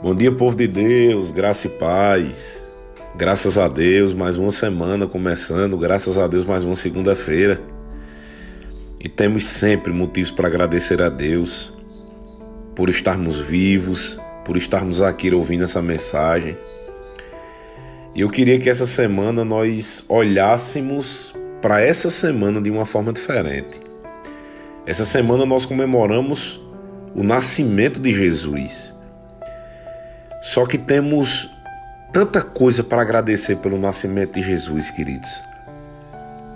Bom 0.00 0.14
dia, 0.14 0.30
povo 0.30 0.54
de 0.54 0.68
Deus, 0.68 1.32
graça 1.32 1.66
e 1.66 1.70
paz. 1.70 2.64
Graças 3.16 3.58
a 3.58 3.66
Deus, 3.66 4.14
mais 4.14 4.36
uma 4.36 4.52
semana 4.52 5.08
começando, 5.08 5.76
graças 5.76 6.16
a 6.16 6.28
Deus, 6.28 6.44
mais 6.44 6.62
uma 6.62 6.76
segunda-feira. 6.76 7.60
E 9.00 9.08
temos 9.08 9.44
sempre 9.44 9.92
motivos 9.92 10.30
para 10.30 10.46
agradecer 10.46 11.02
a 11.02 11.08
Deus 11.08 11.76
por 12.76 12.88
estarmos 12.88 13.40
vivos, 13.40 14.16
por 14.44 14.56
estarmos 14.56 15.02
aqui 15.02 15.34
ouvindo 15.34 15.64
essa 15.64 15.82
mensagem. 15.82 16.56
E 18.14 18.20
eu 18.20 18.30
queria 18.30 18.60
que 18.60 18.70
essa 18.70 18.86
semana 18.86 19.44
nós 19.44 20.04
olhássemos 20.08 21.34
para 21.60 21.80
essa 21.80 22.08
semana 22.08 22.60
de 22.60 22.70
uma 22.70 22.86
forma 22.86 23.12
diferente. 23.12 23.80
Essa 24.86 25.04
semana 25.04 25.44
nós 25.44 25.66
comemoramos 25.66 26.62
o 27.16 27.24
nascimento 27.24 27.98
de 27.98 28.12
Jesus. 28.12 29.01
Só 30.42 30.66
que 30.66 30.76
temos 30.76 31.48
tanta 32.12 32.42
coisa 32.42 32.82
para 32.82 33.00
agradecer 33.00 33.58
pelo 33.58 33.78
nascimento 33.78 34.34
de 34.34 34.42
Jesus, 34.42 34.90
queridos, 34.90 35.40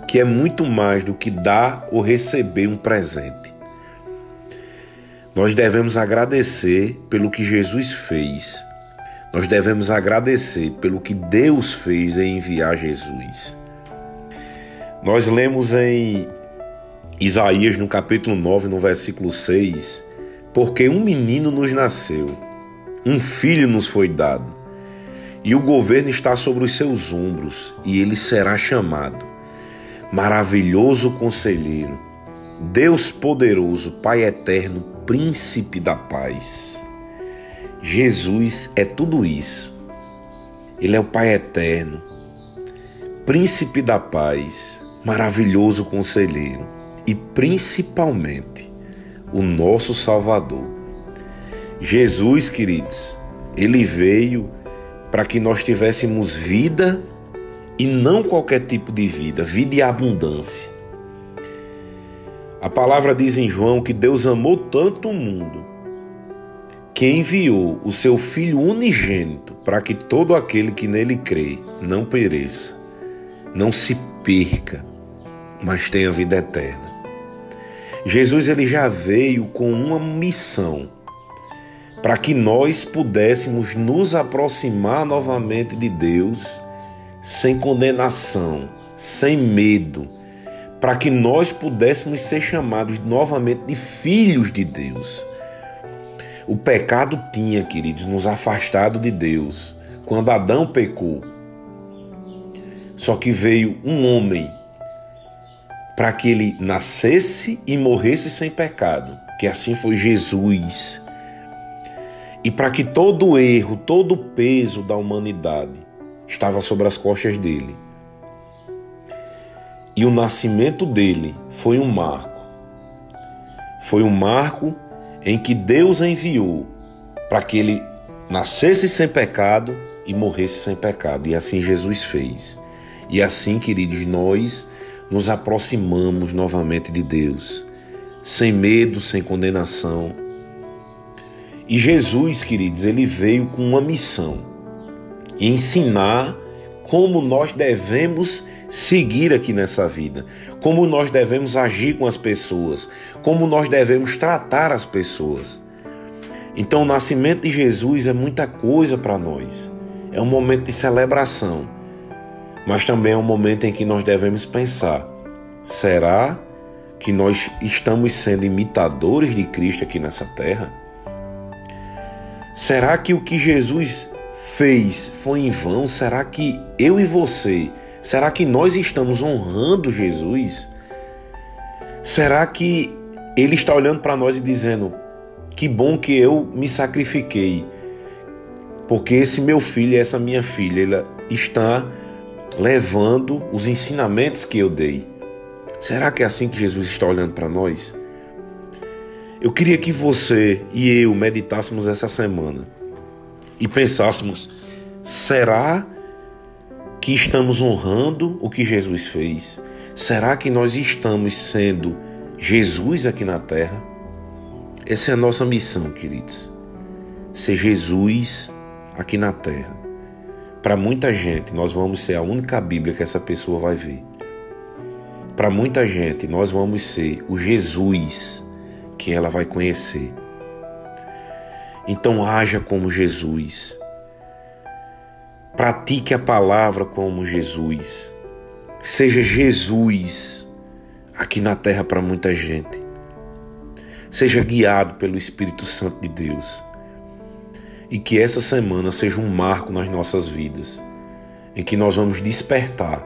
que 0.05 0.19
é 0.19 0.25
muito 0.25 0.65
mais 0.65 1.05
do 1.05 1.13
que 1.13 1.31
dar 1.31 1.87
ou 1.89 2.01
receber 2.01 2.67
um 2.67 2.75
presente. 2.75 3.55
Nós 5.33 5.55
devemos 5.55 5.95
agradecer 5.95 6.99
pelo 7.09 7.31
que 7.31 7.45
Jesus 7.45 7.93
fez. 7.93 8.61
Nós 9.33 9.47
devemos 9.47 9.89
agradecer 9.89 10.71
pelo 10.81 10.99
que 10.99 11.13
Deus 11.13 11.73
fez 11.73 12.17
em 12.17 12.37
enviar 12.37 12.75
Jesus. 12.75 13.55
Nós 15.01 15.27
lemos 15.27 15.73
em 15.73 16.27
Isaías, 17.21 17.77
no 17.77 17.87
capítulo 17.87 18.35
9, 18.35 18.67
no 18.67 18.79
versículo 18.79 19.31
6, 19.31 20.03
porque 20.53 20.89
um 20.89 21.01
menino 21.01 21.51
nos 21.51 21.71
nasceu, 21.71 22.46
um 23.07 23.21
filho 23.21 23.69
nos 23.69 23.87
foi 23.87 24.09
dado, 24.09 24.43
e 25.41 25.55
o 25.55 25.61
governo 25.61 26.09
está 26.09 26.35
sobre 26.35 26.65
os 26.65 26.75
seus 26.75 27.13
ombros, 27.13 27.73
e 27.85 28.01
ele 28.01 28.17
será 28.17 28.57
chamado 28.57 29.25
Maravilhoso 30.11 31.11
Conselheiro, 31.11 31.97
Deus 32.73 33.09
Poderoso, 33.09 33.91
Pai 34.03 34.25
Eterno, 34.25 34.81
Príncipe 35.05 35.79
da 35.79 35.95
Paz. 35.95 36.83
Jesus 37.81 38.69
é 38.75 38.83
tudo 38.83 39.25
isso. 39.25 39.73
Ele 40.77 40.97
é 40.97 40.99
o 40.99 41.05
Pai 41.05 41.33
Eterno, 41.33 42.01
Príncipe 43.25 43.81
da 43.81 43.97
Paz, 43.97 44.81
maravilhoso 45.05 45.85
Conselheiro 45.85 46.65
e 47.05 47.15
principalmente 47.15 48.69
o 49.31 49.41
nosso 49.41 49.93
Salvador. 49.93 50.76
Jesus, 51.79 52.49
queridos, 52.49 53.15
ele 53.55 53.83
veio 53.83 54.49
para 55.11 55.25
que 55.25 55.39
nós 55.39 55.63
tivéssemos 55.63 56.35
vida 56.35 57.01
e 57.77 57.85
não 57.85 58.23
qualquer 58.23 58.61
tipo 58.61 58.91
de 58.91 59.07
vida, 59.07 59.43
vida 59.43 59.75
e 59.75 59.81
abundância. 59.81 60.69
A 62.59 62.69
palavra 62.69 63.13
diz 63.13 63.37
em 63.37 63.47
João 63.47 63.81
que 63.81 63.93
Deus 63.93 64.25
amou 64.25 64.57
tanto 64.57 65.09
o 65.09 65.13
mundo 65.13 65.65
que 66.97 67.05
enviou 67.05 67.79
o 67.85 67.91
seu 67.91 68.17
Filho 68.17 68.59
unigênito 68.59 69.53
para 69.63 69.79
que 69.79 69.93
todo 69.93 70.33
aquele 70.33 70.71
que 70.71 70.87
nele 70.87 71.15
crê 71.17 71.59
não 71.79 72.03
pereça, 72.03 72.75
não 73.53 73.71
se 73.71 73.95
perca, 74.23 74.83
mas 75.61 75.91
tenha 75.91 76.11
vida 76.11 76.37
eterna. 76.37 76.91
Jesus 78.03 78.47
ele 78.47 78.65
já 78.65 78.87
veio 78.87 79.45
com 79.45 79.71
uma 79.71 79.99
missão 79.99 80.89
para 82.01 82.17
que 82.17 82.33
nós 82.33 82.85
pudéssemos 82.85 83.75
nos 83.75 84.13
aproximar 84.13 85.05
novamente 85.05 85.75
de 85.75 85.89
Deus 85.89 86.61
sem 87.21 87.57
condenação, 87.59 88.69
sem 88.95 89.35
medo, 89.35 90.07
para 90.79 90.95
que 90.95 91.09
nós 91.09 91.51
pudéssemos 91.51 92.21
ser 92.21 92.39
chamados 92.39 92.99
novamente 92.99 93.61
de 93.65 93.75
filhos 93.75 94.51
de 94.51 94.63
Deus. 94.63 95.25
O 96.47 96.55
pecado 96.55 97.19
tinha, 97.33 97.63
queridos, 97.63 98.05
nos 98.05 98.25
afastado 98.25 98.99
de 98.99 99.11
Deus 99.11 99.75
quando 100.05 100.31
Adão 100.31 100.65
pecou. 100.65 101.21
Só 102.95 103.15
que 103.15 103.31
veio 103.31 103.77
um 103.83 104.05
homem 104.07 104.49
para 105.97 106.13
que 106.13 106.29
ele 106.29 106.55
nascesse 106.59 107.59
e 107.67 107.75
morresse 107.75 108.29
sem 108.29 108.49
pecado, 108.49 109.17
que 109.39 109.47
assim 109.47 109.75
foi 109.75 109.97
Jesus. 109.97 111.01
E 112.47 112.51
para 112.51 112.71
que 112.71 112.81
todo 112.81 113.27
o 113.27 113.37
erro, 113.37 113.75
todo 113.75 114.13
o 114.13 114.17
peso 114.17 114.81
da 114.81 114.95
humanidade 114.95 115.85
estava 116.25 116.61
sobre 116.61 116.87
as 116.87 116.97
costas 116.97 117.37
dele. 117.37 117.75
E 119.93 120.05
o 120.05 120.09
nascimento 120.09 120.85
dele 120.85 121.35
foi 121.49 121.77
um 121.77 121.91
marco. 121.91 122.39
Foi 123.89 124.01
um 124.01 124.09
marco 124.09 124.73
em 125.25 125.37
que 125.37 125.53
Deus 125.53 125.99
enviou 125.99 126.65
para 127.27 127.41
que 127.41 127.57
ele 127.57 127.83
nascesse 128.29 128.87
sem 128.87 129.09
pecado 129.09 129.75
e 130.05 130.13
morresse 130.13 130.59
sem 130.59 130.73
pecado. 130.73 131.27
E 131.27 131.35
assim 131.35 131.61
Jesus 131.61 132.05
fez. 132.05 132.57
E 133.09 133.21
assim, 133.21 133.59
queridos, 133.59 134.05
nós 134.05 134.65
nos 135.11 135.27
aproximamos 135.27 136.31
novamente 136.31 136.93
de 136.93 137.03
Deus, 137.03 137.65
sem 138.23 138.53
medo, 138.53 139.01
sem 139.01 139.21
condenação. 139.21 140.26
E 141.67 141.77
Jesus, 141.77 142.43
queridos, 142.43 142.85
ele 142.85 143.05
veio 143.05 143.47
com 143.47 143.61
uma 143.61 143.81
missão: 143.81 144.39
ensinar 145.39 146.35
como 146.83 147.21
nós 147.21 147.51
devemos 147.51 148.47
seguir 148.69 149.33
aqui 149.33 149.53
nessa 149.53 149.87
vida, 149.87 150.25
como 150.61 150.85
nós 150.85 151.09
devemos 151.09 151.55
agir 151.55 151.97
com 151.97 152.07
as 152.07 152.17
pessoas, 152.17 152.89
como 153.21 153.47
nós 153.47 153.67
devemos 153.69 154.15
tratar 154.17 154.71
as 154.71 154.85
pessoas. 154.85 155.61
Então, 156.55 156.81
o 156.81 156.85
nascimento 156.85 157.41
de 157.41 157.51
Jesus 157.51 158.07
é 158.07 158.13
muita 158.13 158.47
coisa 158.47 158.97
para 158.97 159.17
nós. 159.17 159.71
É 160.11 160.21
um 160.21 160.25
momento 160.25 160.63
de 160.63 160.71
celebração 160.71 161.77
mas 162.67 162.83
também 162.83 163.13
é 163.13 163.17
um 163.17 163.23
momento 163.23 163.63
em 163.63 163.71
que 163.71 163.85
nós 163.85 164.03
devemos 164.03 164.45
pensar: 164.45 165.07
será 165.63 166.37
que 166.99 167.13
nós 167.13 167.49
estamos 167.61 168.11
sendo 168.11 168.45
imitadores 168.45 169.33
de 169.33 169.45
Cristo 169.45 169.85
aqui 169.85 169.97
nessa 169.97 170.25
terra? 170.35 170.69
Será 172.57 172.97
que 172.97 173.13
o 173.13 173.21
que 173.21 173.37
Jesus 173.37 174.09
fez 174.55 175.11
foi 175.21 175.41
em 175.41 175.51
vão? 175.51 175.87
Será 175.87 176.25
que 176.25 176.59
eu 176.79 176.99
e 176.99 177.05
você, 177.05 177.69
será 178.01 178.31
que 178.31 178.43
nós 178.43 178.75
estamos 178.75 179.21
honrando 179.21 179.91
Jesus? 179.91 180.67
Será 182.01 182.47
que 182.47 182.91
Ele 183.37 183.53
está 183.53 183.75
olhando 183.75 183.99
para 183.99 184.17
nós 184.17 184.37
e 184.37 184.41
dizendo: 184.41 184.91
que 185.55 185.67
bom 185.67 185.99
que 185.99 186.17
eu 186.17 186.51
me 186.51 186.67
sacrifiquei, 186.67 187.63
porque 188.87 189.13
esse 189.13 189.39
meu 189.39 189.59
filho 189.59 189.95
essa 189.95 190.17
minha 190.17 190.41
filha 190.41 190.81
ela 190.81 191.07
está 191.29 191.85
levando 192.57 193.43
os 193.53 193.67
ensinamentos 193.67 194.43
que 194.43 194.57
eu 194.57 194.67
dei. 194.67 195.07
Será 195.79 196.09
que 196.09 196.23
é 196.23 196.25
assim 196.25 196.49
que 196.49 196.57
Jesus 196.57 196.87
está 196.87 197.05
olhando 197.05 197.33
para 197.33 197.47
nós? 197.47 197.93
Eu 199.39 199.51
queria 199.51 199.77
que 199.77 199.91
você 199.91 200.65
e 200.73 200.89
eu 200.89 201.13
meditássemos 201.13 201.87
essa 201.87 202.07
semana 202.07 202.67
e 203.59 203.67
pensássemos: 203.67 204.49
será 205.03 205.85
que 206.99 207.13
estamos 207.13 207.61
honrando 207.61 208.39
o 208.41 208.49
que 208.49 208.63
Jesus 208.63 209.05
fez? 209.05 209.61
Será 209.93 210.35
que 210.35 210.49
nós 210.49 210.75
estamos 210.75 211.35
sendo 211.35 211.95
Jesus 212.37 213.05
aqui 213.05 213.23
na 213.23 213.37
terra? 213.37 213.79
Essa 214.85 215.11
é 215.11 215.13
a 215.13 215.17
nossa 215.17 215.45
missão, 215.45 215.91
queridos. 215.91 216.51
Ser 217.31 217.57
Jesus 217.57 218.51
aqui 218.97 219.19
na 219.19 219.31
terra. 219.31 219.77
Para 220.63 220.75
muita 220.75 221.13
gente, 221.13 221.53
nós 221.53 221.73
vamos 221.73 221.99
ser 221.99 222.15
a 222.15 222.21
única 222.23 222.59
Bíblia 222.59 222.95
que 222.95 223.03
essa 223.03 223.19
pessoa 223.19 223.59
vai 223.59 223.75
ver. 223.75 224.03
Para 225.35 225.51
muita 225.51 225.85
gente, 225.85 226.27
nós 226.27 226.49
vamos 226.49 226.81
ser 226.81 227.23
o 227.29 227.37
Jesus 227.37 228.46
que 228.97 229.13
ela 229.13 229.29
vai 229.29 229.45
conhecer. 229.45 230.13
Então, 231.87 232.25
haja 232.25 232.59
como 232.59 232.91
Jesus. 232.91 233.77
Pratique 235.55 236.13
a 236.13 236.19
palavra 236.19 236.85
como 236.85 237.25
Jesus. 237.25 238.13
Seja 238.81 239.21
Jesus 239.21 240.47
aqui 241.17 241.41
na 241.41 241.55
terra 241.55 241.83
para 241.83 242.01
muita 242.01 242.35
gente. 242.35 242.79
Seja 244.11 244.43
guiado 244.43 244.95
pelo 244.95 245.17
Espírito 245.17 245.65
Santo 245.65 246.01
de 246.01 246.09
Deus 246.09 246.63
e 247.89 247.97
que 247.97 248.19
essa 248.19 248.41
semana 248.41 248.91
seja 248.91 249.19
um 249.19 249.29
marco 249.29 249.71
nas 249.71 249.89
nossas 249.89 250.27
vidas, 250.27 250.81
em 251.55 251.63
que 251.63 251.77
nós 251.77 251.95
vamos 251.95 252.21
despertar 252.21 253.05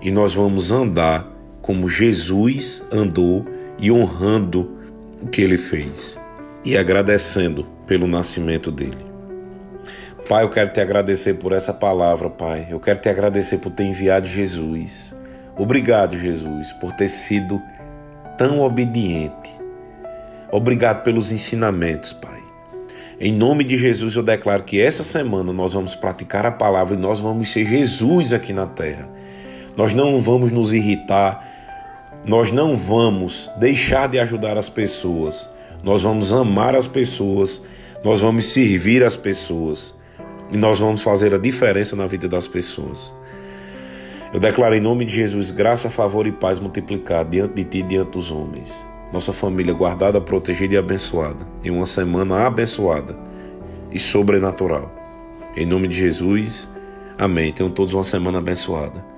e 0.00 0.10
nós 0.10 0.34
vamos 0.34 0.70
andar 0.70 1.28
como 1.60 1.88
Jesus 1.88 2.82
andou 2.90 3.44
e 3.78 3.90
honrando 3.90 4.78
o 5.22 5.26
que 5.26 5.42
ele 5.42 5.58
fez 5.58 6.18
e 6.64 6.76
agradecendo 6.76 7.66
pelo 7.86 8.06
nascimento 8.06 8.70
dele. 8.70 9.10
Pai, 10.28 10.44
eu 10.44 10.50
quero 10.50 10.72
te 10.72 10.80
agradecer 10.80 11.34
por 11.34 11.52
essa 11.52 11.72
palavra, 11.72 12.30
Pai. 12.30 12.68
Eu 12.70 12.78
quero 12.78 13.00
te 13.00 13.08
agradecer 13.08 13.58
por 13.58 13.72
ter 13.72 13.84
enviado 13.84 14.26
Jesus. 14.26 15.14
Obrigado, 15.56 16.16
Jesus, 16.16 16.72
por 16.74 16.92
ter 16.92 17.08
sido 17.08 17.60
tão 18.38 18.60
obediente. 18.60 19.50
Obrigado 20.52 21.02
pelos 21.02 21.32
ensinamentos, 21.32 22.12
Pai. 22.12 22.40
Em 23.18 23.32
nome 23.32 23.64
de 23.64 23.76
Jesus, 23.76 24.14
eu 24.14 24.22
declaro 24.22 24.62
que 24.62 24.80
essa 24.80 25.02
semana 25.02 25.52
nós 25.52 25.72
vamos 25.74 25.94
praticar 25.94 26.46
a 26.46 26.50
palavra 26.50 26.94
e 26.94 26.98
nós 26.98 27.20
vamos 27.20 27.52
ser 27.52 27.66
Jesus 27.66 28.32
aqui 28.32 28.52
na 28.52 28.66
terra. 28.66 29.08
Nós 29.76 29.92
não 29.92 30.20
vamos 30.20 30.50
nos 30.50 30.72
irritar, 30.72 31.49
nós 32.26 32.52
não 32.52 32.76
vamos 32.76 33.50
deixar 33.58 34.08
de 34.08 34.18
ajudar 34.18 34.58
as 34.58 34.68
pessoas, 34.68 35.48
nós 35.82 36.02
vamos 36.02 36.32
amar 36.32 36.76
as 36.76 36.86
pessoas, 36.86 37.64
nós 38.04 38.20
vamos 38.20 38.46
servir 38.46 39.02
as 39.02 39.16
pessoas 39.16 39.94
e 40.52 40.58
nós 40.58 40.78
vamos 40.78 41.02
fazer 41.02 41.34
a 41.34 41.38
diferença 41.38 41.96
na 41.96 42.06
vida 42.06 42.28
das 42.28 42.46
pessoas. 42.46 43.14
Eu 44.32 44.38
declaro 44.38 44.74
em 44.74 44.80
nome 44.80 45.04
de 45.04 45.12
Jesus 45.12 45.50
graça, 45.50 45.90
favor 45.90 46.26
e 46.26 46.32
paz 46.32 46.60
multiplicar 46.60 47.24
diante 47.24 47.54
de 47.54 47.64
ti 47.64 47.78
e 47.78 47.82
diante 47.82 48.12
dos 48.12 48.30
homens. 48.30 48.84
Nossa 49.12 49.32
família 49.32 49.74
guardada, 49.74 50.20
protegida 50.20 50.74
e 50.74 50.76
abençoada. 50.76 51.44
Em 51.64 51.70
uma 51.70 51.86
semana 51.86 52.46
abençoada 52.46 53.18
e 53.90 53.98
sobrenatural. 53.98 54.94
Em 55.56 55.66
nome 55.66 55.88
de 55.88 55.94
Jesus, 55.94 56.68
amém. 57.18 57.52
Tenham 57.52 57.70
todos 57.70 57.92
uma 57.92 58.04
semana 58.04 58.38
abençoada. 58.38 59.09